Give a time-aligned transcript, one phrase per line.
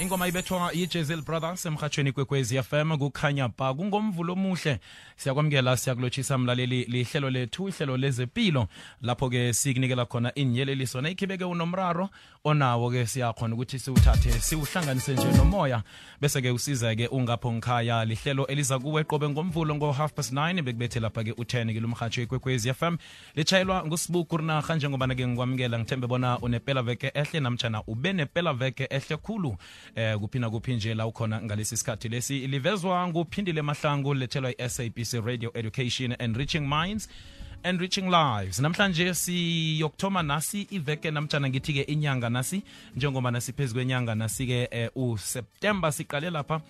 [0.00, 4.80] ingoma ibethwa yi-jezil brothers emhatshweni kwekwezi fm kukhanya ba kungomvulo omuhle
[5.16, 8.68] siyakwamukela siyakulotshisa mlaleli lihlelo lethu ihlelo lezempilo
[9.02, 12.08] lapho-ke sikunikela khona inyeleliso nayikhibeke unomraro
[12.44, 15.82] onawo-ke siyakhona ukuthi siwuthathe siwuhlanganise nje nomoya.
[16.20, 21.72] Bese-ke usize-ke ungapho ngikhaya lihlelo eliza kuwe qobe ngomvulo ngo-half past 9 bekubethe lapha-ke u-10
[21.72, 22.96] ke lumhatsho ikwekwezi fm
[23.34, 29.16] litshayelwa ngusibuku rinarha njengoba-ke ngikwamukela ngithembe bona unepela veke ehle namtshana ube nepela veke ehle
[29.16, 29.56] khulu
[29.94, 32.46] eh kuphi nakuphi nje la ukhona ngalesi sikhathi lesi.
[32.46, 37.08] Livezwa nguphindile mahlangu lethelwa i-sabc radio education enriching minds
[37.62, 38.60] enriching lives.
[38.60, 42.62] Namhlanje siyokuthoma nasi iveke namtshana ngithi-ke inyanga nasi.
[42.96, 46.60] Njengoba nasiphezu kwenyanga nasi-ke eh, useptemba siqale lapha.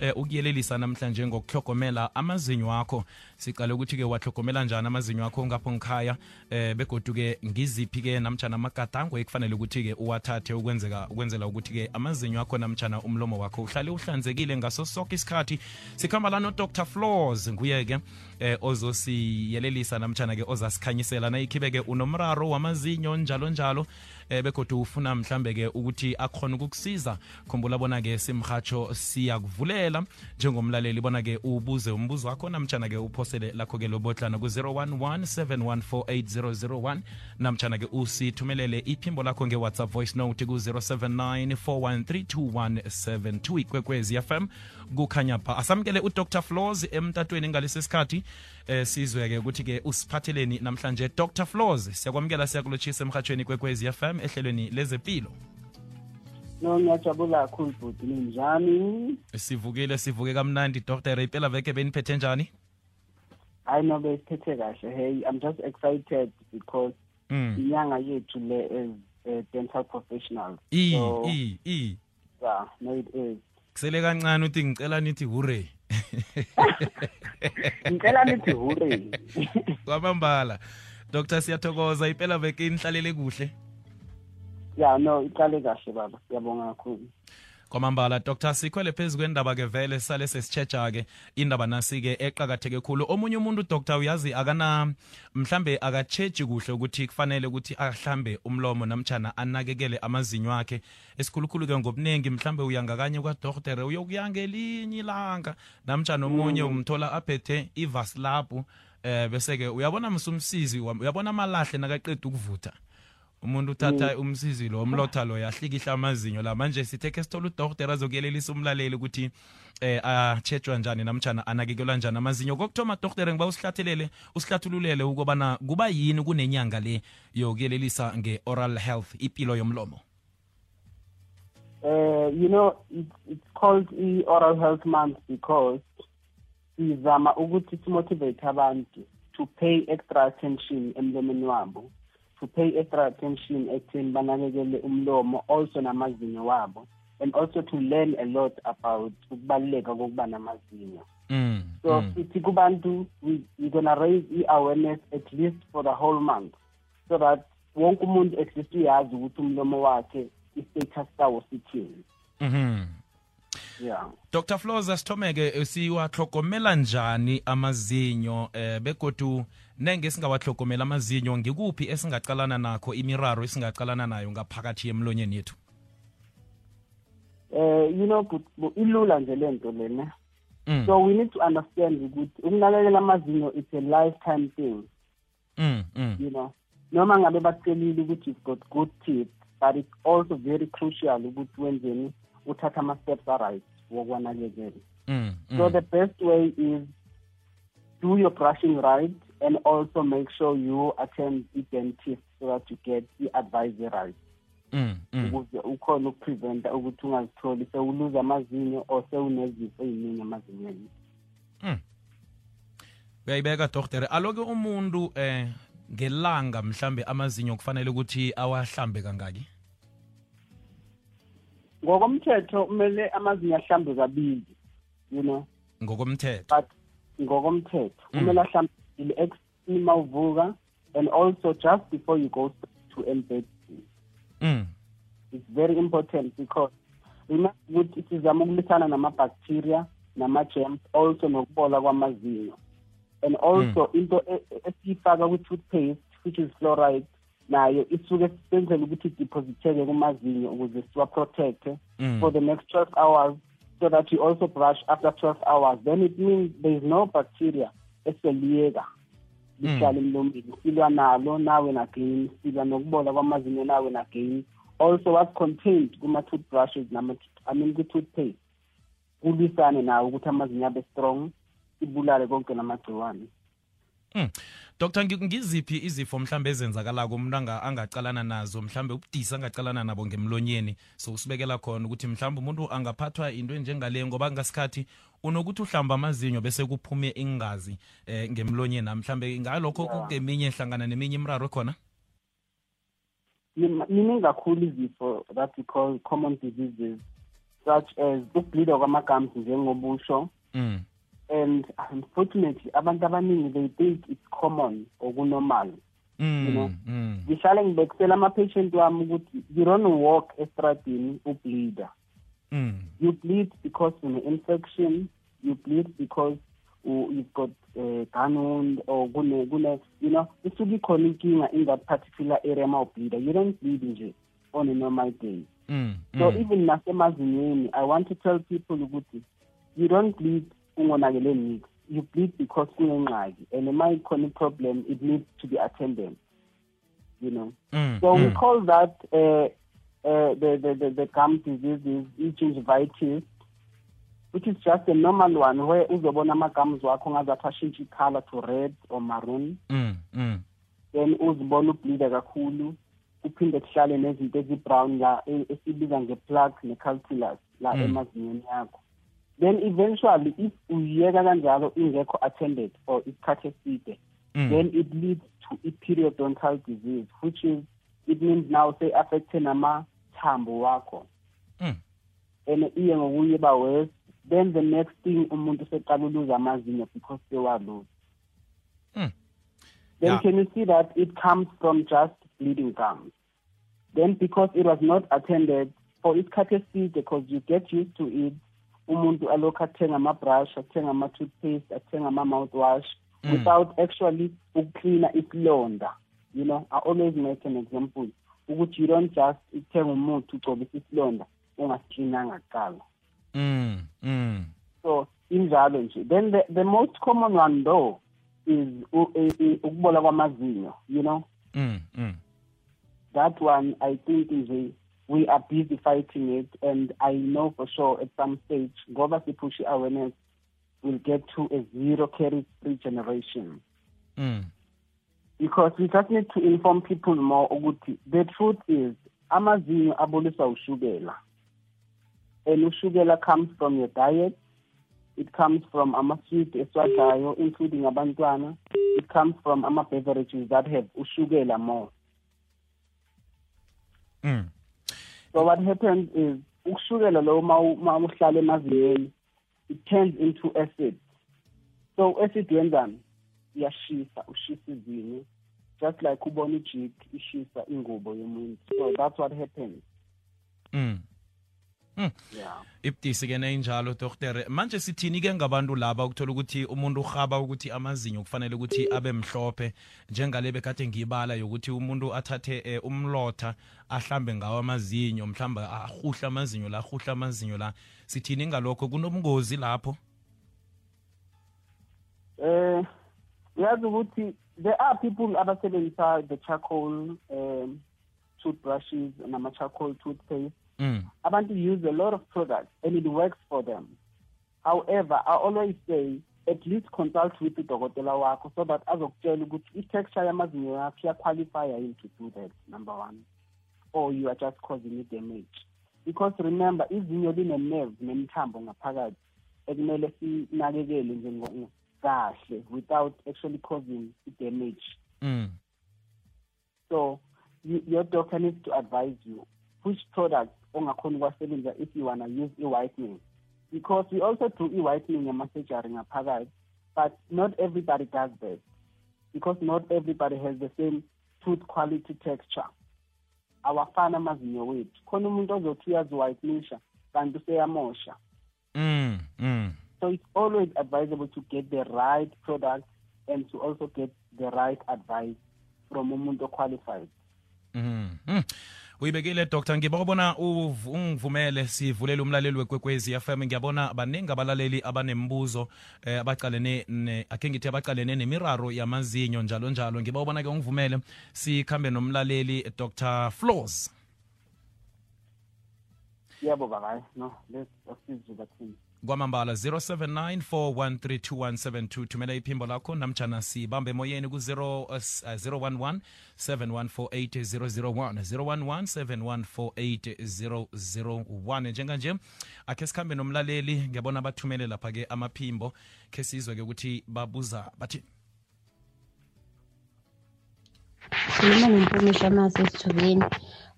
[0.00, 3.04] eh, ukuyelelisa namhlanje ngokuhlokomela amazinyo akho
[3.36, 6.16] siqale ukuthi ke wahlokomela njani amazinyo akho ngapho ngikhaya
[6.50, 12.40] eh begoduke ngiziphi ke namjana amagadango ekufanele ukuthi ke uwathathe ukwenzeka ukwenzela ukuthi ke amazinyo
[12.40, 15.58] akho namjana umlomo wakho uhlale uhlanzekile ngaso sonke isikhathi.
[15.96, 17.98] Sikhamba la no Dr Floors nguye ke
[18.38, 21.30] eh, ozosiyelelisa namjana-ke ozasikhanyisela.
[21.30, 23.86] Nayikhibe ke unomraro wamazinyo njalo njalo
[24.30, 24.42] eh
[24.72, 27.18] ufuna mhlambe-ke ukuthi akhona ukukusiza.
[27.48, 30.04] Khumbula bona-ke simhatsho siyakuvulela.
[30.38, 37.00] Njengomlaleli bona-ke ubuze umbuzo wakho namtshana-ke uphosele lakho-ke lobotlana ku-011 7148001
[37.38, 44.46] namtshana-ke usithumelele iphimbo lakho nge-whatsapp voice note ku-079 4132172 ikwekwezi fm
[44.96, 45.56] kukhanya pha.
[45.56, 46.42] Asamukele udr.
[46.42, 48.22] Flaws emtatweni ngalesi sikhathi
[48.66, 51.08] eh sizwe-ke ukuthi-ke usiphatheleni namhlanje.
[51.16, 51.46] Dr.
[51.46, 55.30] Flaws siyakwamukela siyakulotshisa emhatshweni kwekwezi fm ehlelweni lezempilo
[56.62, 59.16] no ngiyajabula kakhulu bhuti ninjani?
[59.36, 62.50] Sivukile sivuke kamnandi dr impela veke beniphethe njani?
[63.64, 64.96] Hayi no besiphethe kahle.
[64.96, 66.94] Hey i'm just excited because
[67.30, 67.56] mm.
[67.58, 68.90] inyanga yethu le as
[69.24, 70.58] uh, dental professionals.
[70.70, 71.96] So- e, e.
[72.42, 73.38] yeah no it is
[73.72, 75.68] kusele kancane uthi ngicela nithi hure
[77.90, 79.10] ngicela nithi hure
[79.84, 80.58] kwamambala
[81.12, 82.08] dr siyathokoza.
[82.08, 83.50] Impela veke inihlalele kuhle.
[84.76, 86.18] Yeah no iqale kahle baba.
[86.28, 87.08] Siyabonga kakhulu.
[87.70, 88.54] Kwamambala dr.
[88.54, 93.06] Sikhwele phezu kwendaba-ke vele sale sesitshetsha-ke indaba nasi-ke eqakatheke khulu.
[93.08, 93.96] Omunye umuntu dr.
[93.96, 94.92] Uyazi akana
[95.34, 100.80] mhlambe akatshetshi kuhle ukuthi kufanele ukuthi ahlambe umlomo namtshana anakekele amazinyo akhe.
[101.18, 105.54] Esikhulukhulu-ke ngobuningi mhlambe uyangakanye kwadoktere uyokuya ngelinye ilanga.
[105.86, 108.64] Namtshana omunye umthola aphethe ivasilabhu
[109.02, 112.72] eh bese-ke uyabona msumsizi uyabona amalahle nakaqeda ukuvutha.
[113.42, 116.54] Umuntu uthatha umsizi lo umlotha lo yahlikihla amazinyo la.
[116.54, 119.30] Manje sithe ke sithola udokotela azokuyelelisa umlaleli ukuthi
[119.80, 122.56] eh atshejwa njani namtshana anakekelwa njani amazinyo.
[122.56, 127.02] Kokuthoma dokotela ngiba usihlathelele usihlathululele ukubana kuba yini kunenyanga le
[127.34, 130.00] yokuyelelisa nge-oral health impilo yomlomo?
[131.82, 135.80] Uh, you know it's, it's called i-oral health month because
[136.76, 139.00] sizama ukuthi simotivate abantu
[139.32, 141.90] to pay extra attention emlomeni wabo.
[142.40, 146.86] To pay extra attention ekutheni banakekele umlomo also namazinyo wabo
[147.20, 152.12] and also to learn a lot about ukubaluleka kokuba namazinyo mm, so mm.
[152.14, 156.54] sithi kubantu we- we're gonna raise i-awareness at least for the whole month
[157.08, 157.40] so that
[157.76, 160.26] wonke umuntu at least uyazi ukuthi umlomo wakhe
[160.56, 162.04] i-status sawo sithini
[162.40, 162.84] Mhm.
[163.84, 169.44] yeah Dr Floza Sithomeke siwahlogomela njani amazinyo eh begodu
[169.80, 175.56] nenge singawahlogomela amazinyo ngikuphi esingaqalana nakho imiraro esingaqalana nayo ngaphakathi emlonyeni yethu
[177.52, 178.26] eh you know
[178.76, 180.12] ilula nje lento lena
[180.66, 180.86] mm.
[180.86, 184.82] so we need to understand ukuthi ukunakekela amazinyo it's a lifetime thing
[185.56, 186.16] mm, mm.
[186.18, 186.52] you know
[186.92, 189.28] noma ngabe bakutshelile ukuthi you've got good teeth
[189.60, 192.12] but it's also very crucial ukuthi wenzeni
[192.46, 195.72] uthatha ama-steps aright wokwanakekela Mm, so mm.
[195.72, 196.82] the best way is
[198.00, 202.76] do your brushing right and also make sure you attend the dentist so that you
[202.84, 204.14] get the advice right
[204.72, 205.34] mm, mm.
[205.34, 210.88] ukuze ukhona ukupreventa ukuthi ungazitholi sewuluza amazinyo or sewunezifo ey'ningi emazinyweni.
[213.26, 215.48] Uyayibeka doktere aloke umuntu eh
[215.92, 219.46] ngelanga mhlambe amazinyo kufanele ukuthi awahlambe kangaki?
[221.84, 224.42] Ngokomthetho kumele amazinyo ahlambe kabili
[225.12, 225.46] you know.
[225.82, 226.56] Ngokomthetho.
[226.56, 226.70] But
[227.20, 228.79] ngokomthetho kumele ahlambile
[229.16, 230.54] ekuseni uma uvuka
[230.94, 232.52] and also just before you go
[232.94, 233.44] to embed
[234.40, 234.66] mm.
[235.32, 236.72] it's very important because
[237.28, 239.86] remember ukuthi sizama ukulwisana nama-bacteria
[240.16, 242.54] nama-germs also nokubola kwamazinyo
[243.22, 247.06] and also into e- e- esiyifaka kwi-toothpaste which is fluoride
[247.48, 252.20] nayo isuke senzela ukuthi idepositeke kumazinyo ukuze siwa-protecte Mm.
[252.20, 253.36] for the next 12 hours
[253.80, 257.70] so that you also brush after 12 hours then it means there is no bacteria
[258.04, 258.84] eseliyeka
[259.60, 262.30] lihlala emlomeni silwa nalo nawe nagain.
[262.42, 264.44] Silwa nokubola kwamazinyo nawe nagain.
[264.78, 267.14] Also what's contained kuma-toothbrushes nama
[267.46, 268.36] i mean kwi-toothpaste
[269.20, 271.30] kulwisane nawo ukuthi amazinyo abe strong
[271.80, 273.20] ibulale konke namagciwane.
[273.20, 273.39] Mm.
[274.80, 280.76] Dr ngi- ngiziphi izifo mhlambe ezenzakalako umuntu anga- angacalana nazo mhlambe ubudisi angacalana nabo ngemlonyeni?
[280.96, 284.86] So usibekela khona ukuthi mhlambe umuntu angaphathwa into enjengale ngoba ngasikhathi
[285.22, 290.02] unokuthi uhlamba amazinyo bese kuphume ingazi eh, ngemlonyeni mhlambe ngalokho Yeah.
[290.02, 291.74] kukeminye hlangana neminye imraro khona
[293.56, 296.98] Nim- miningi kakhulu izifo that we call common diseases
[297.64, 300.28] such as ukubleeda kwamagams njengobusho.
[300.54, 300.80] Mm.
[301.32, 305.70] And unfortunately abantu abaningi they think it's common or kunormal
[306.18, 306.46] Mm.
[306.46, 307.16] You know, mm.
[307.28, 311.88] ngihlale ngibekisela ama-patient wami ukuthi you don't walk estradini ubleeda
[312.52, 312.72] Mm.
[313.00, 315.06] you bleed because une-infection
[315.44, 316.36] you bleed because
[316.84, 321.84] you've got uh, gun wound or kune kune you know isuke ikhona inkinga in that
[321.86, 324.14] particular area ma ubleeda you don't bleed nje
[324.52, 325.94] on a normal day Mm.
[326.18, 326.40] so mm.
[326.40, 329.22] even nasemazinyweni i want to tell people ukuthi
[329.76, 330.44] you don't bleed
[330.76, 336.16] ungonakele nix you bleed because kunengxaki and uma ikhona i-problem it needs to be attended
[337.20, 337.98] you know Mm.
[338.00, 338.34] so we mm.
[338.34, 339.46] call that uh,
[340.04, 343.22] uh, the, the, the, the gum diseases, gingivitis,
[344.32, 348.74] which is just a normal one where uzobona ama-gums wakho ngazathi ashintshe i-color to red
[348.88, 349.96] or maroon Mm.
[350.14, 350.40] Mm.
[350.92, 352.74] then uzibona ubleede kakhulu
[353.22, 357.82] kuphinde kuhlale nezinto ezi-brown la esibiza nge-plaque ne-calculus la Mm.
[357.82, 358.80] emazinyweni yakho
[359.40, 363.98] then eventually if uyiyeka kanjalo ingekho attended or isikhathi eside
[364.34, 364.50] Mm.
[364.50, 367.64] then it leads to i-periodontal disease which is
[368.06, 371.06] it means now say affecte namathambo wakho
[371.60, 371.74] Mm.
[372.46, 373.90] and iye ngokuye ba worse
[374.28, 377.86] then the next thing umuntu seqala uluza amazinyo because sewaluza
[378.96, 379.10] Mm.
[380.00, 380.22] then Yeah.
[380.22, 383.12] can you see that it comes from just bleeding gums
[383.94, 385.72] then because it was not attended
[386.02, 388.32] for isikhathi eside because you get used to it
[388.88, 392.86] umuntu alokhu athenga ama-brush athenga ama-toothpaste athenga ama-mouthwash
[393.24, 393.32] Mm.
[393.32, 395.90] without actually ukucleana isilonda
[396.34, 398.08] you know i always make an example
[398.48, 401.26] ukuthi you don't just uthenga umuthi ugcobisa isilonda
[401.58, 402.80] ungasiklinanga kuqala
[403.34, 403.78] Mm.
[404.02, 404.44] Mm.
[404.82, 407.96] so injalo nje then the, the most common one though
[408.46, 411.22] is u- i- i- ukubola kwamazinyo you know
[411.54, 411.80] Mm.
[411.94, 412.14] Mm.
[413.14, 414.70] that one i think nje
[415.10, 419.60] we are busy fighting it and i know for sure at some stage ngoba sipush
[419.66, 420.12] awareness
[420.82, 423.60] we'll get to a zero caries free generation
[424.16, 424.44] Mm.
[425.38, 428.92] because we just need to inform people more ukuthi the truth is
[429.30, 431.14] amazinyo aboliswa ushukela
[432.46, 434.36] and ushukela comes from your diet
[435.16, 438.54] it comes from ama-sweet esiwadlayo including abantwana
[438.98, 441.88] it comes from ama-beverages that have ushukela more
[444.24, 444.44] Mm.
[445.32, 449.10] So what happens is ushukela lo uma uma uhlala emazinyeni
[449.68, 450.94] it turns into acid.
[451.96, 452.98] So acid wenzani
[453.54, 455.24] iyashisa ushisa izinyo
[455.80, 458.58] just like ubona ijik ishisa ingubo yomuntu.
[458.78, 459.82] So that's what happens.
[460.72, 460.98] Mm.
[461.96, 462.62] Yeah.
[462.82, 468.22] Ibudisi ke nayinjalo doktere manje sithini ke ngabantu laba ukuthola ukuthi umuntu urhaba ukuthi amazinyo
[468.22, 469.72] kufanele ukuthi abe mhlophe
[470.10, 473.54] njengale bekade ngibala yokuthi umuntu athathe eh, umlotha
[473.88, 477.72] ahlambe ngawo amazinyo mhlawumbe ahuhle amazinyo la ahuhle amazinyo la.
[478.06, 478.88] Sithini ngalokho?
[478.88, 479.96] Kunobungozi lapho?
[482.42, 482.84] Eh
[483.56, 487.80] uyazi ukuthi there are people abasebenzisa the charcoal um
[488.42, 490.52] toothbrushes nama-charcoal toothpaste.
[490.80, 491.02] Mm.
[491.22, 493.86] abantu use a lot of products and it works for them
[494.64, 500.26] however i always say at least consult with udokotela wakho so that azokutshela ukuthi i-texture
[500.26, 503.18] yamazinyo yakho iyaqualifya yini to do that number one
[503.92, 505.66] or you are just causing i-damage
[506.06, 509.16] because remember izinyo line-nerve nemithambo ngaphakathi
[509.66, 511.68] ekumele sinakekele nje
[512.02, 514.82] kahle without actually causing i-damage
[515.22, 515.50] Mm.
[516.88, 517.20] so
[517.64, 519.46] you, your doctor needs to advise you
[519.84, 523.18] which product ongakhona ukuwasebenzisa if you wanna use i-whitening
[523.72, 526.50] because we also do i-whitening yama-surgery ngaphakathi
[526.96, 528.58] but not everybody does that
[529.34, 531.02] because not everybody has the same
[531.44, 532.66] tooth quality texture
[533.62, 536.78] awafani amazinyo wethu khona umuntu ozothi uyazi-whitenisha
[537.12, 538.14] kanti useyamosha
[538.74, 539.18] Mm.
[539.38, 539.72] Mm.
[540.00, 542.84] so it's always advisable to get the right product
[543.28, 545.36] and to also get the right advice
[545.88, 547.08] from umuntu qualified
[547.74, 548.42] Mhm.
[549.00, 549.76] Uyibekile Dr.
[549.78, 555.68] ngibona ungivumele sivulele umlaleli wekwekwezi FM ngiyabona baningi abalaleli abanembuzo
[556.04, 560.98] eh, abaqalene ne ake ngithi abacalene nemiraro yamazinyo njalo njalo ngiba ubona ke ungivumele
[561.32, 563.30] sikhambe nomlaleli Dr.
[563.30, 563.90] Floors.
[566.42, 568.76] yabo bangayi no let's asizwe bathini.
[569.06, 576.00] Kwamambala 0794132172 thumela iphimbo lakho namjana sibambe emoyeni ku-011
[576.38, 582.14] 7148001 011 7148001 njenganje
[582.66, 585.72] akhe sikhambe nomlaleli ngiyabona bathumele lapha-ke amaphimbo.
[586.10, 588.02] Khe sizwe-ke ukuthi babuza bathi
[591.36, 593.24] khuluma nompumisha amase esithubeni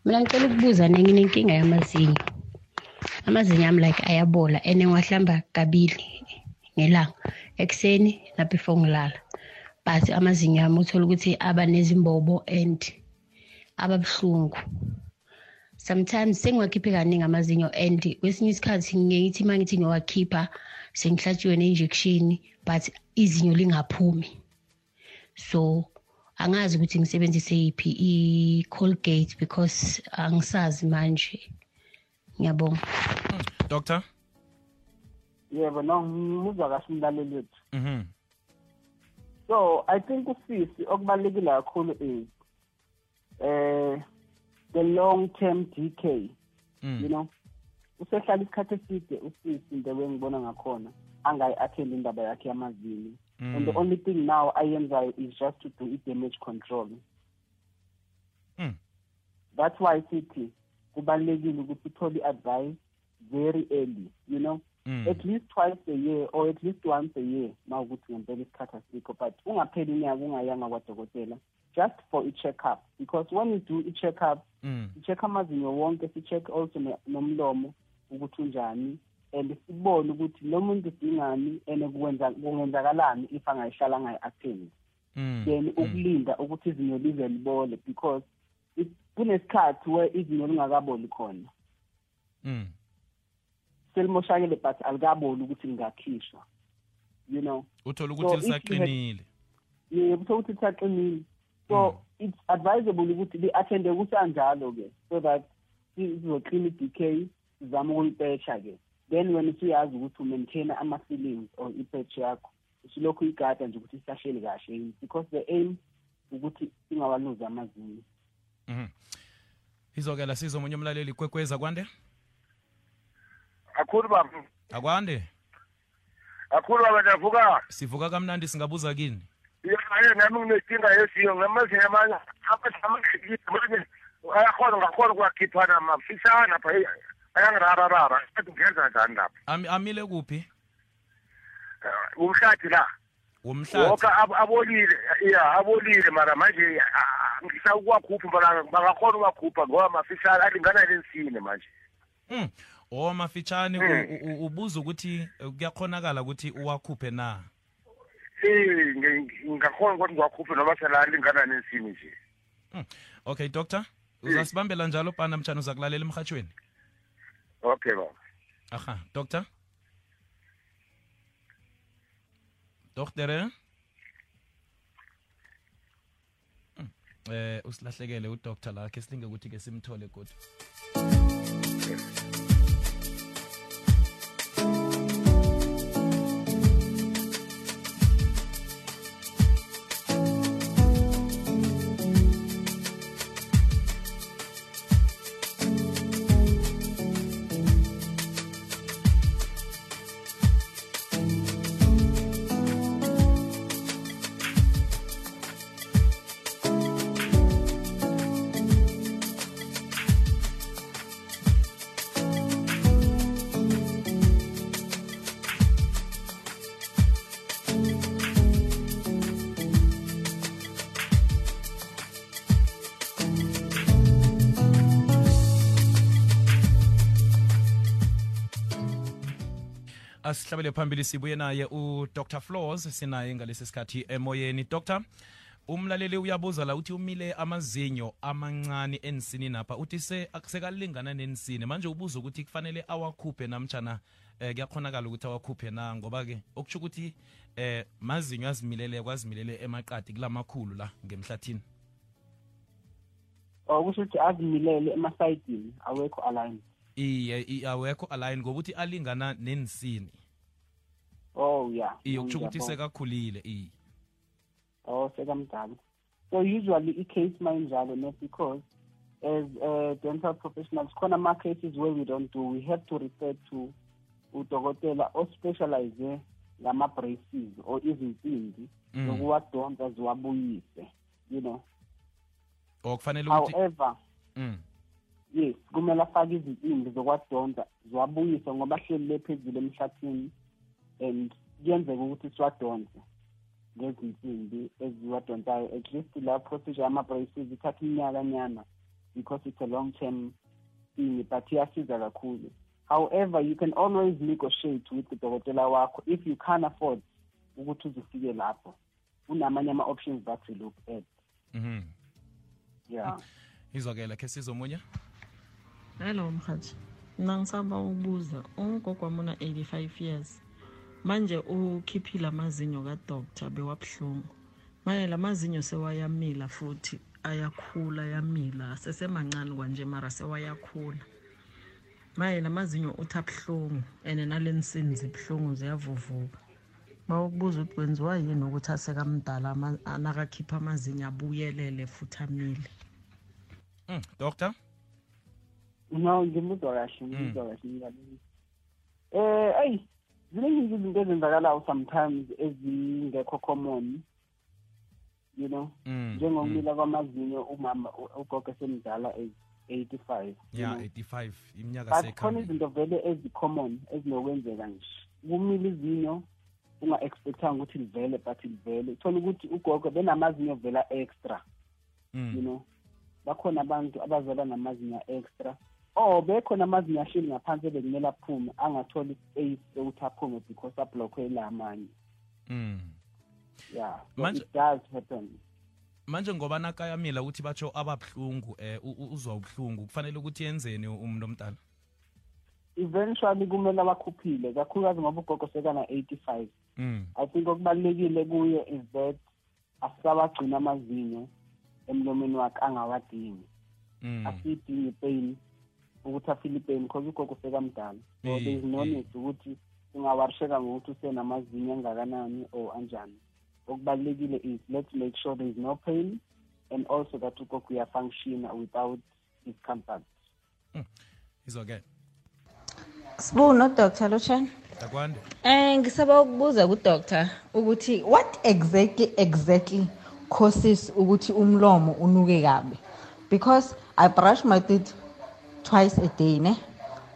[0.05, 2.32] mina ngicela ukubuza nenginenkinga yamazinyo
[3.27, 6.05] amazinyo ami like ayabola and ngiwahlamba kabili
[6.79, 7.15] ngelanga
[7.63, 9.19] ekuseni na-before ngilala.
[9.85, 12.81] But amazinyo ami uthola ukuthi aba nezimbobo and
[13.77, 14.59] aba buhlungu.
[15.77, 20.49] Sometimes sengiwakhiphe kaningi amazinyo and kwesinye isikhathi ngithi uma ngithi ngiyowakhipha
[20.95, 22.85] sengihlatshiwe ne-injection but
[23.17, 24.29] izinyo lingaphumi.
[25.35, 25.85] So
[26.39, 31.51] angazi ukuthi ngisebenzise yiphi i-colgate because angisazi manje.
[32.43, 32.79] Ngiyabonga.
[33.69, 34.03] Doctor?
[35.53, 37.61] Yebo no ngimuzwa kahle umlaleli wethu.
[37.73, 38.03] Mhm
[39.53, 42.27] so i think usisi okubalulekile kakhulu is
[43.41, 44.03] eh
[44.73, 46.31] the long term decay
[46.83, 47.01] mm.
[47.03, 47.29] you know?
[48.01, 50.91] Usehlala isikhathi eside usisi into engibona ngakhona
[51.25, 53.57] angayi-athenda indaba yakhe yamazinyo mm.
[53.57, 56.89] and the only thing now ayenzayo is just to do i-damage control.
[58.59, 58.75] Mm.
[59.57, 60.49] that's why sithi
[60.95, 62.75] kubalulekile ukuthi uthole i-advice
[63.31, 65.07] very early you know Mm.
[65.11, 68.77] at least twice a year or at least once a year ma ukuthi ngempela isikhathi
[68.77, 71.37] asikho but ungapheli inyaka ungayanga kwadokotela
[71.77, 74.89] just for i-check up because when you do i-check up Mm.
[74.95, 77.75] si-check amazinyo wonke si-check also ne- nomlomo
[78.11, 78.99] ukuthi unjani
[79.39, 84.69] and sibone ukuthi lo muntu udingani and kwenza kungenzakalani if angayihlala angayi-attend
[85.17, 85.43] Mm.
[85.45, 88.25] then ukulinda ukuthi izinyo lize libole because
[88.77, 91.49] it- kunesikhathi where izinyo lingakaboli khona.
[92.45, 92.67] Mm.
[93.95, 96.43] selimoshakele but alikaboli ukuthi lingakhishwa
[97.33, 97.65] you know?
[97.85, 99.25] Uthola ukuthi lisaqinile.
[99.91, 101.23] Yebo uthola ukuthi lisaqinile.
[101.69, 105.43] So it's advisable ukuthi li-attende kusanjalo-ke so that
[105.97, 107.27] sizoklina i-decay
[107.59, 108.79] sizame ukuyipetsha-ke
[109.11, 112.51] then wena usuyazi ukuthi umaintaina ama-feelings or ipetch yakho.
[112.85, 114.93] Usulokhu uyigada nje ukuthi isahleli kahle.
[115.01, 115.77] Because the aim
[116.33, 118.03] ukuthi singawaluzi amazinyo.
[118.69, 118.87] Mhm.
[119.97, 121.87] izokela sizo munye umlaleli kwekweza kwande?
[123.75, 124.31] Akhulu baba
[124.73, 125.23] akwande?
[126.51, 129.23] Akhulu baba ndavuka sivuka kamnandi singabuza kini.
[129.65, 132.15] Yaye nami nginenkinga yesiyo ngamazinye amanye
[132.83, 133.87] amanye
[134.35, 136.71] ayakhona ngakhona ukuwakhiphana mafishana pha
[137.35, 140.49] ayangirararara athi ngenza njani lapha Ami, amile kuphi
[141.85, 142.87] Eh, umhlathi la
[143.45, 144.97] womhlathi ab- abolile
[145.33, 146.81] ya abolile mara manje
[147.45, 151.67] ngisa ukuwakhupha mara bangakhona ukuwakhupha ngoba mafishana alingana lensine manje.
[152.31, 152.49] Mm.
[152.91, 154.07] o mafitshane Mm.
[154.23, 157.41] u- u- ubuza ukuthi eh, kuyakhonakala ukuthi uwakhuphe na?
[158.43, 162.15] Eh, ngingakhona ukuthi ngiwakhuphe noma sela alingana nensini nje.
[162.75, 162.85] Mm.
[163.25, 163.85] okay doctor
[164.23, 166.49] uzasibambela njalo pana mtshana uza kulalela emhatshweni
[167.63, 168.15] okay baba.
[168.71, 169.45] Aha doctor?
[172.97, 173.51] Doktere
[176.79, 176.89] Mm.
[177.33, 180.35] eh usilahlekele udoctor la ke silinge ukuthi ke simthole kodwa
[230.33, 232.41] asihlabele phambili sibuye naye udr.
[232.41, 234.65] Floors sinaye ngalesi sikhathi emoyeni.
[234.65, 235.01] Dr
[235.69, 239.77] umlaleli uyabuza la uthi umile amazinyo amancane ensini napha.
[239.77, 241.67] Uthi se akusekalingana nensini.
[241.67, 244.01] Manje ubuza ukuthi kufanele awakhuphe namtshana
[244.41, 245.95] eh kuyakhonakala ukuthi awakhuphe na?
[245.97, 247.15] Ngoba-ke okusho ukuthi
[247.57, 251.61] eh mazinyo azimilele kwazimilele emaqadi kulamakhulu la ngemhlathini.
[253.67, 256.61] Or kusho ukuthi azimilele emasayidini awekho aligned.
[256.97, 260.09] Iye i- awekho align ngokuthi alingana nensini.
[261.63, 263.71] Oh yeah iye ukuthi sekakhulile iye
[264.85, 265.75] oh sekamdala.
[266.31, 268.63] So usually i-case mayinjalo not because
[269.23, 273.73] as uh, dental professionals khona ama-cases where we don't do we have to refer to
[274.33, 276.21] udokotela ospecialize
[276.63, 279.07] ngama-braces or izinsimbi Mm.
[279.07, 280.87] zokuwadonsa ziwabuyise
[281.31, 281.63] you know.
[282.85, 283.97] Or kufanele ukuthi however
[284.37, 284.59] mm.
[285.35, 290.31] yes kumele afake izinsimbi zokwadonsa ziwabuyise ngoba hleli lephezulu emhlathini
[291.01, 293.01] and kuyenzeka ukuthi siwadonse
[293.79, 295.71] ngezinsimbi eziwadonsayo.
[295.77, 298.65] At least la procedure ama-braces ithatha iminyakanyana
[299.15, 300.33] because it's a long term
[300.97, 302.51] thing but iyasiza kakhulu.
[302.89, 307.01] However you can always negotiate with udokotela wakho if you can't afford
[307.57, 308.75] ukuthi uzifike lapho.
[309.27, 311.05] Kunamanye ama-options that we look at.
[311.55, 311.83] Mhm.
[312.89, 313.19] Yeah.
[313.73, 314.79] Izwakela khe sizomunye
[315.99, 316.77] hello mhathi
[317.19, 320.43] mna ngisaba ukubuza ugogo wami una-85 years
[321.05, 324.29] manje ukhiphile amazinyo kadoktar bewabuhlungu.
[324.85, 330.99] Manje la mazinyo sewayamila futhi ayakhula ayamila sesemancane kwanje mara sewayakhula.
[332.17, 336.39] Manje la mazinyo uthi abuhlungu and nale nsini zibuhlungu ziyavuvuka.
[337.09, 342.71] Ma ukubuza ukuthi kwenziwa yini ukuthi asekamdala ama- nakakhipha amazinyo abuyelele futhi amile?
[343.89, 344.01] Mm.
[344.19, 344.55] doctor
[345.91, 347.59] no ngimuzwa kahle ngimuzwa kahle.
[347.65, 348.19] Ngilaleli
[349.13, 349.87] eh ayi
[350.35, 354.01] ziningi izinto ezenzakalayo sometimes ezingekho common
[355.39, 356.15] you know Mm, mm.
[356.17, 359.31] njengokumila kwamazinyo umama u- ugogo esemdala is
[359.69, 360.81] 85 you ya know.
[360.87, 364.87] 85 iminyaka but khona sekhambile izinto vele ezi-common ezinokwenzeka nje
[365.29, 366.23] kumila izinyo
[366.81, 371.43] unga-expectanga ukuthi livele but livele thola ukuthi ugogo benamazinyo vela extra
[372.15, 372.41] you mm.
[372.41, 372.63] know
[373.27, 375.57] bakhona abantu abazala namazinyo extra
[375.95, 381.89] or bekhona amazinyo ahleli ngaphansi ebekumele aphume angatholi ispace yokuthi aphume because ablokhwe la amanye
[382.49, 382.81] mm.
[383.75, 385.29] yeah so Manje- it does happen
[386.07, 388.81] manje ngoba nakayamila ukuthi batsho ababuhlungu eh
[389.13, 391.57] uzwa ubuhlungu kufanele ukuthi yenzeni umuntu omdala
[392.77, 397.07] eventually kumele abakhuphile kakhulukazi ngoba ugogo sekana-85 mm.
[397.15, 399.17] i think okubalulekile kuye is that
[399.81, 401.29] asabagcina amazinyo
[401.87, 403.47] emlomeni wakhe angawadingi
[404.03, 404.27] Mm.
[404.27, 405.37] asiyidingi ipain
[406.05, 408.89] ukuthi afile ipain because ugogo sekamdala so Eh, there is no eh.
[408.89, 409.57] need ukuthi
[409.95, 413.15] ungawarisheka ngokuthi usenamazinyo angakanani or anjani
[413.69, 416.19] okubalulekile is let's make sure there is no pain
[416.71, 419.01] and also that ugogo uyafunctiona without
[419.47, 420.03] discomfort
[421.47, 421.83] izwakele
[423.19, 424.09] Sibuno Dr.
[424.09, 424.49] Luchana.
[424.81, 429.87] takwande Eh ngisaba ukubuza ku doctor ukuthi what exactly exactly
[430.29, 432.77] causes ukuthi umlomo unuke kabi
[433.31, 434.95] because I brush my teeth
[435.63, 436.57] twice a day ne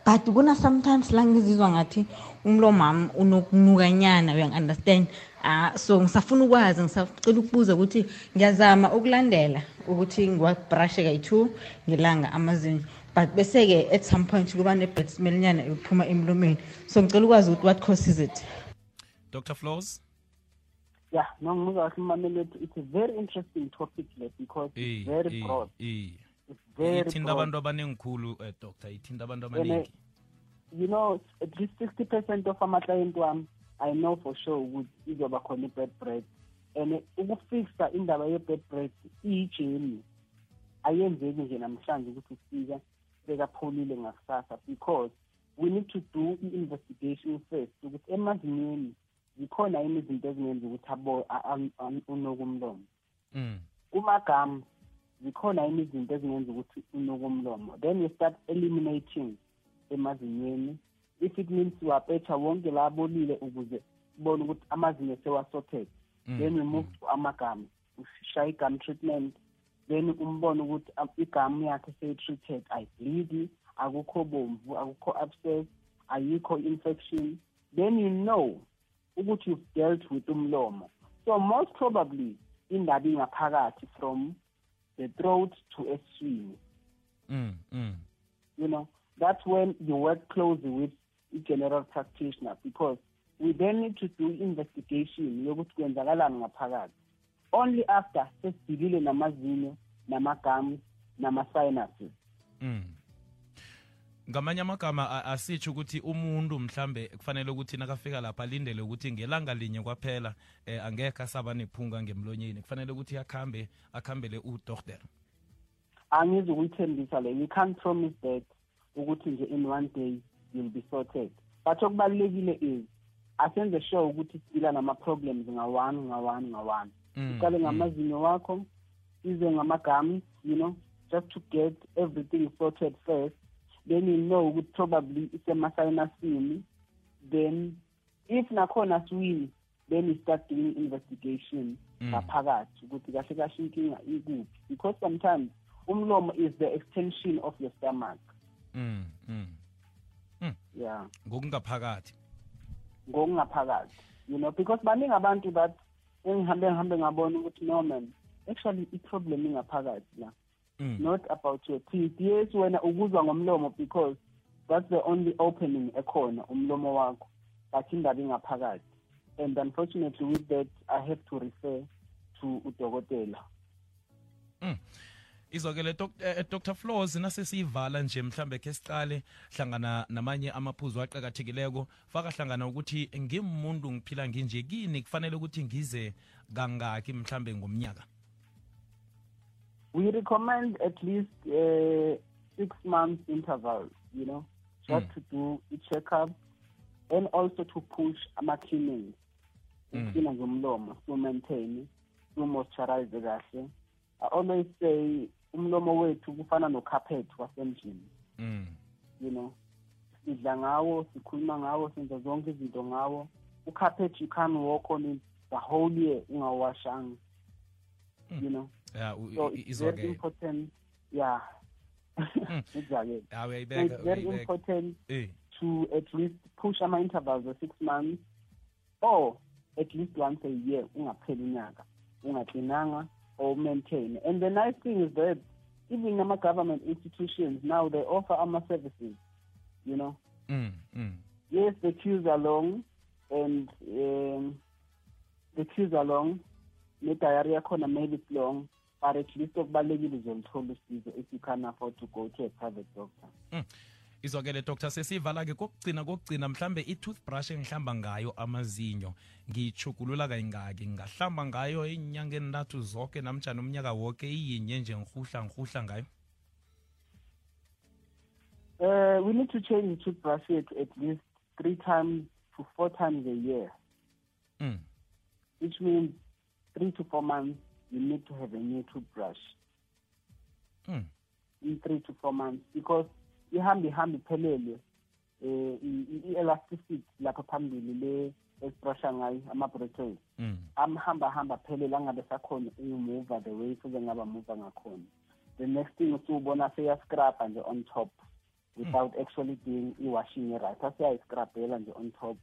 [0.06, 2.06] but kuna sometimes la ngizizwa ngathi
[2.44, 5.06] umlomo wami unokunuka nyana you understand
[5.42, 8.06] ah so ngisafuna ukwazi ngisacela ukubuza ukuthi
[8.36, 11.48] ngiyazama ukulandela ukuthi ngiwabrushe kayi-two
[11.88, 12.80] ngilanga amazinyo
[13.14, 16.56] but bese-ke at some point kuba ne-bad smell nyana ephuma emlomeni
[16.86, 18.44] so ngicela ukwazi ukuthi what causes it
[19.32, 20.02] dr flows
[21.12, 25.06] yeah no ngimuzwa kahle umameli wethu it's a very interesting topic le because Eh, it's
[25.06, 26.10] very eh, broad eh.
[26.78, 29.90] Ithinta abantu abanengikhulu eh, doctor ithinta abantu abaningi
[30.78, 33.46] you know at least 60 percent of ama-client wami
[33.78, 36.24] i know for sure ukuthi izoba khona i-bad bread
[36.74, 38.90] and ukufixa indaba ye-bad bread
[39.24, 40.02] iyijeni
[40.82, 42.80] ayenzeki nje namhlanje ukuthi ufika
[43.26, 45.10] sekapholile ngakusasa because
[45.56, 48.94] we need to do i-investigation first ukuthi emazinyeni
[49.38, 51.72] zikhona yini izinto ezingenza ukuthi
[52.08, 52.80] unokumlomo
[53.34, 53.58] mm.
[53.90, 54.62] kumagama
[55.24, 59.36] zikhona yini izinto ezingenza ukuthi unokumlomo then you start eliminating
[59.90, 60.78] emazinyweni.
[61.20, 63.80] If it means wapetsha wonke la abolile ukuze
[64.18, 65.86] ubone ukuthi amazinyo sewasorted
[66.28, 67.64] Mm, then we move to amagama
[67.98, 69.34] ushaya igum treatment.
[69.88, 75.66] Then umbone ukuthi am- igamu yakhe seyi-treated ayibleedi akukho bomvu akukho abscess
[76.08, 77.38] ayikho infection.
[77.76, 78.60] Then you know
[79.16, 80.90] ukuthi you've dealt with umlomo.
[81.24, 82.34] So most probably
[82.70, 84.34] indaba ingaphakathi from
[84.96, 86.58] the throat to eswini
[87.28, 87.94] mm, mm.
[88.58, 88.88] you know
[89.20, 90.90] that's when you work closely with
[91.36, 92.98] a general practitioner because
[93.40, 96.92] we then need to do investigation yokuthi kwenzakalani ngaphakathi
[97.52, 99.76] only after sesidilile namazinyo
[100.08, 100.78] namagamu
[101.18, 102.10] nama-sinuses
[102.60, 102.82] Mm.
[104.30, 110.34] Ngamanye amagama asitsho ukuthi umuntu mhlambe kufanele ukuthi nakafika lapha alindele ukuthi ngelanga linye kwaphela
[110.66, 112.60] eh, angekho asaba nephunga ngemlonyeni.
[112.60, 115.04] Kufanele ukuthi akhambe akhambele udokotela
[116.10, 117.30] angizukuyithembisa le.
[117.32, 118.42] You can't promise that
[118.96, 120.18] ukuthi nje in one day
[120.52, 121.30] you'll be sorted.
[121.64, 122.84] But okubalulekile is
[123.38, 126.90] asenze sure ukuthi sila nama-problems nga-one nga-one nga-one.
[127.16, 127.64] Mm, uqale mm.
[127.64, 128.66] ngamazinyo wakho
[129.24, 130.76] ize ngama-gums you know
[131.10, 133.34] just to get everything sorted first
[133.88, 136.62] then you know ukuthi probably isema-sinusini
[137.30, 137.76] then
[138.28, 139.48] if nakhona siwini
[139.88, 142.08] then you start doing investigation Mm.
[142.08, 144.46] ngaphakathi ukuthi kahle kahle inkinga ikuphi.
[144.68, 145.50] Because sometimes
[145.88, 148.18] umlomo is the extension of your stomach.
[148.74, 149.46] Mm, mm.
[150.74, 151.06] yeah.
[151.28, 152.12] Ngokungaphakathi.
[153.10, 153.96] Ngokungaphakathi
[154.28, 155.76] you know because baningi abantu that
[156.24, 158.12] engihambe ngihambe ngabona ukuthi no man
[158.50, 160.32] actually i-problem ingaphakathi la.
[160.80, 161.00] Mm.
[161.00, 162.20] not about your teeth.
[162.20, 164.16] Yes wena ukuzwa ngomlomo because
[164.68, 167.26] that's the only opening ekhona umlomo wakho.
[167.72, 168.80] But indaba ingaphakathi
[169.38, 171.82] and unfortunately with that i have to refer
[172.40, 173.38] to udokotela
[175.50, 176.74] izokele Dok- eh, dr.
[176.74, 179.22] Floors nasesiyivala nje mhlambe ke siqale
[179.56, 181.86] hlangana namanye amaphuzu aqakathekileko.
[182.08, 186.14] Faka hlangana ukuthi ngimuntu ngiphila nginje kini kufanele ukuthi ngize
[186.54, 188.04] kangaki mhlambe ngomnyaka.
[189.96, 192.16] We recommend at least uh,
[192.56, 194.44] six months interval you know
[194.88, 195.14] just Mm.
[195.14, 196.30] to do a checkup
[197.10, 199.14] and also to push ama-cleanings
[199.92, 200.08] Mm.
[200.08, 201.86] uklina nje umlomo siwu-maintain
[202.34, 203.68] siwu-moisturize kahle.
[204.20, 208.02] I always say umlomo wethu kufana no-carpet wasemjini
[208.38, 208.66] mm.
[209.20, 209.52] you know
[210.24, 213.28] sidla ngawo sikhuluma ngawo senza zonke izinto ngawo.
[213.66, 215.18] Ucarpet you can walk on it
[215.50, 217.16] the whole year ungawashanga.
[218.42, 220.70] You know so it's very important
[221.10, 221.38] yeah.
[222.74, 223.22] Exactly.
[223.32, 225.26] Ah, so it's very important eh.
[225.60, 228.22] to at least push ama-intervals of six months
[229.02, 229.36] or
[229.78, 231.84] at least once a year ungapheli unyaka
[232.24, 234.18] ungaqinanga or maintain.
[234.26, 235.38] And the nice thing is that
[235.90, 239.16] even ama-government institutions now they offer ama-services
[239.84, 240.16] you know.
[240.48, 241.12] Mm, mm.
[241.50, 242.84] yes the queues are long
[243.30, 244.54] and um,
[245.56, 246.40] the queues are long
[247.02, 248.66] ne-diary yakhona maybe it's long
[249.00, 252.86] but at least okubalulekile uzolithola usizo if you can afford to go to a private
[252.94, 253.28] doctor.
[254.22, 259.14] Izwakele dr sesivala-ke kokugcina kokugcina mhlambe i-toothbrush engihlamba ngayo amazinyo
[259.50, 266.04] ngiyithugulula kayingaki ngingahlamba ngayo inyanga entathu zonke namjani umnyaka woke iyinye nje ngihuhla ngihuhla ngayo?
[268.78, 271.20] Uh, we need to change the toothbrush yethu at least
[271.56, 272.24] three times
[272.56, 273.70] to four times a year,
[274.60, 274.78] mm.
[275.60, 276.10] which means
[276.76, 277.58] three to four months
[277.92, 279.38] you need to have a new toothbrush
[280.88, 281.04] Mm.
[281.62, 283.08] in three to four months because
[283.52, 284.78] ihambe ihambe iphelele
[285.42, 290.56] i- i-elasticity lapha phambili le esibrusha ngayo ama-bristles Mm.
[290.76, 295.04] amhamba hamba aphelele angabe sakhona umuva the way fuze ngaba muva ngakhona
[295.58, 298.08] the next thing usuwubona seyascraba nje on top
[298.76, 302.36] without actually doing i-washing right asiyayiscrabhela nje on top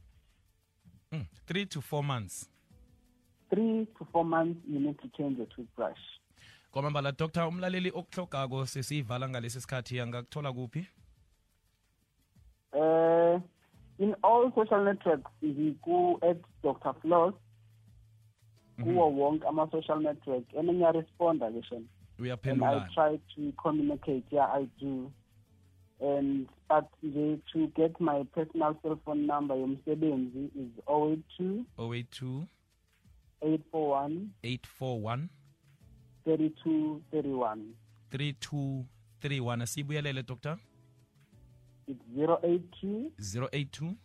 [1.12, 1.24] Mm.
[1.46, 2.50] three to four months
[3.54, 5.98] three to four months you need to change your toothbrush.
[6.72, 10.86] Kwamambala dr umlaleli okuhlogako sesiyivala ngalesi sikhathi angakuthola kuphi?
[12.72, 13.40] Uh
[13.98, 17.34] in all social networks ngiku at dr floss
[18.82, 20.44] kuwo wonke ama-social network.
[20.58, 21.86] And ngiyaresponda ke shona
[22.44, 24.24] and I try to communicate.
[24.30, 25.10] Yeah, I do.
[26.00, 32.46] And but the, to get my personal cell phone number, yomsebenzi is 082 082
[33.44, 35.28] 841 841
[36.24, 37.74] 3231.
[38.10, 40.58] 3231 doctor dr
[41.86, 43.12] It's 082
[43.52, 43.96] 082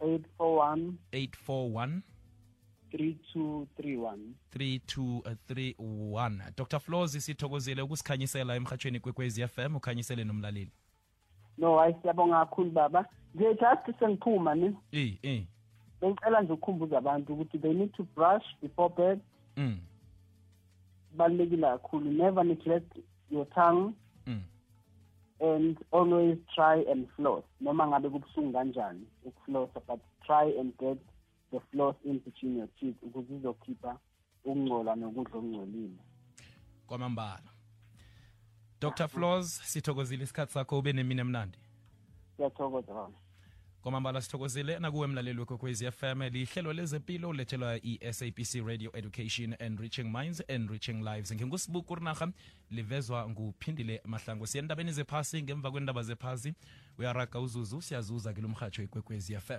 [0.00, 2.02] 841 841
[2.92, 4.34] 3231.
[4.50, 10.72] 3231 dr flows sithokozile ukusikhanyisela emhatshweni kwekwezi fm ukhanyisele nomlaleli
[11.58, 13.06] No, hayi siyabonga kakhulu baba.
[13.34, 14.74] Nje just sengiphuma ne.
[14.92, 15.44] eh eh
[16.00, 19.20] Bengicela nje ukukhumbuza abantu ukuthi they need to brush before bed.
[19.56, 19.78] mm.
[21.16, 22.10] Balekile kakhulu.
[22.10, 22.98] Never neglect
[23.30, 23.94] your tongue.
[24.26, 24.42] mm.
[25.40, 27.44] And always try and floss.
[27.60, 30.98] Noma ngabe kubusungu kanjani ukuflosa but try and get
[31.50, 33.98] the floss in between your teeth ukuze izokhipha
[34.44, 35.96] ukungcola nokudla okungcolile.
[36.86, 37.50] Kwamambala.
[38.80, 41.58] Dr floss sithokozile isikhathi sakho ube nemini emnandi.
[42.36, 43.12] Siyathokoza baba
[43.82, 50.42] kwamambala sithokozile nakuwe mlaleli wekwekwezi fm lihlelo lezempilo ulethelwa i-sabc radio education and reaching minds
[50.48, 51.32] and reaching lives.
[51.34, 52.28] Ngingusibuku rinarha
[52.70, 56.54] livezwa nguphindile mahlango siya endabeni zephasi ngemva kwendaba zephasi
[56.98, 59.54] uyaraga uzuzu siyazuza ke lo mhatsho ikwekwezi fm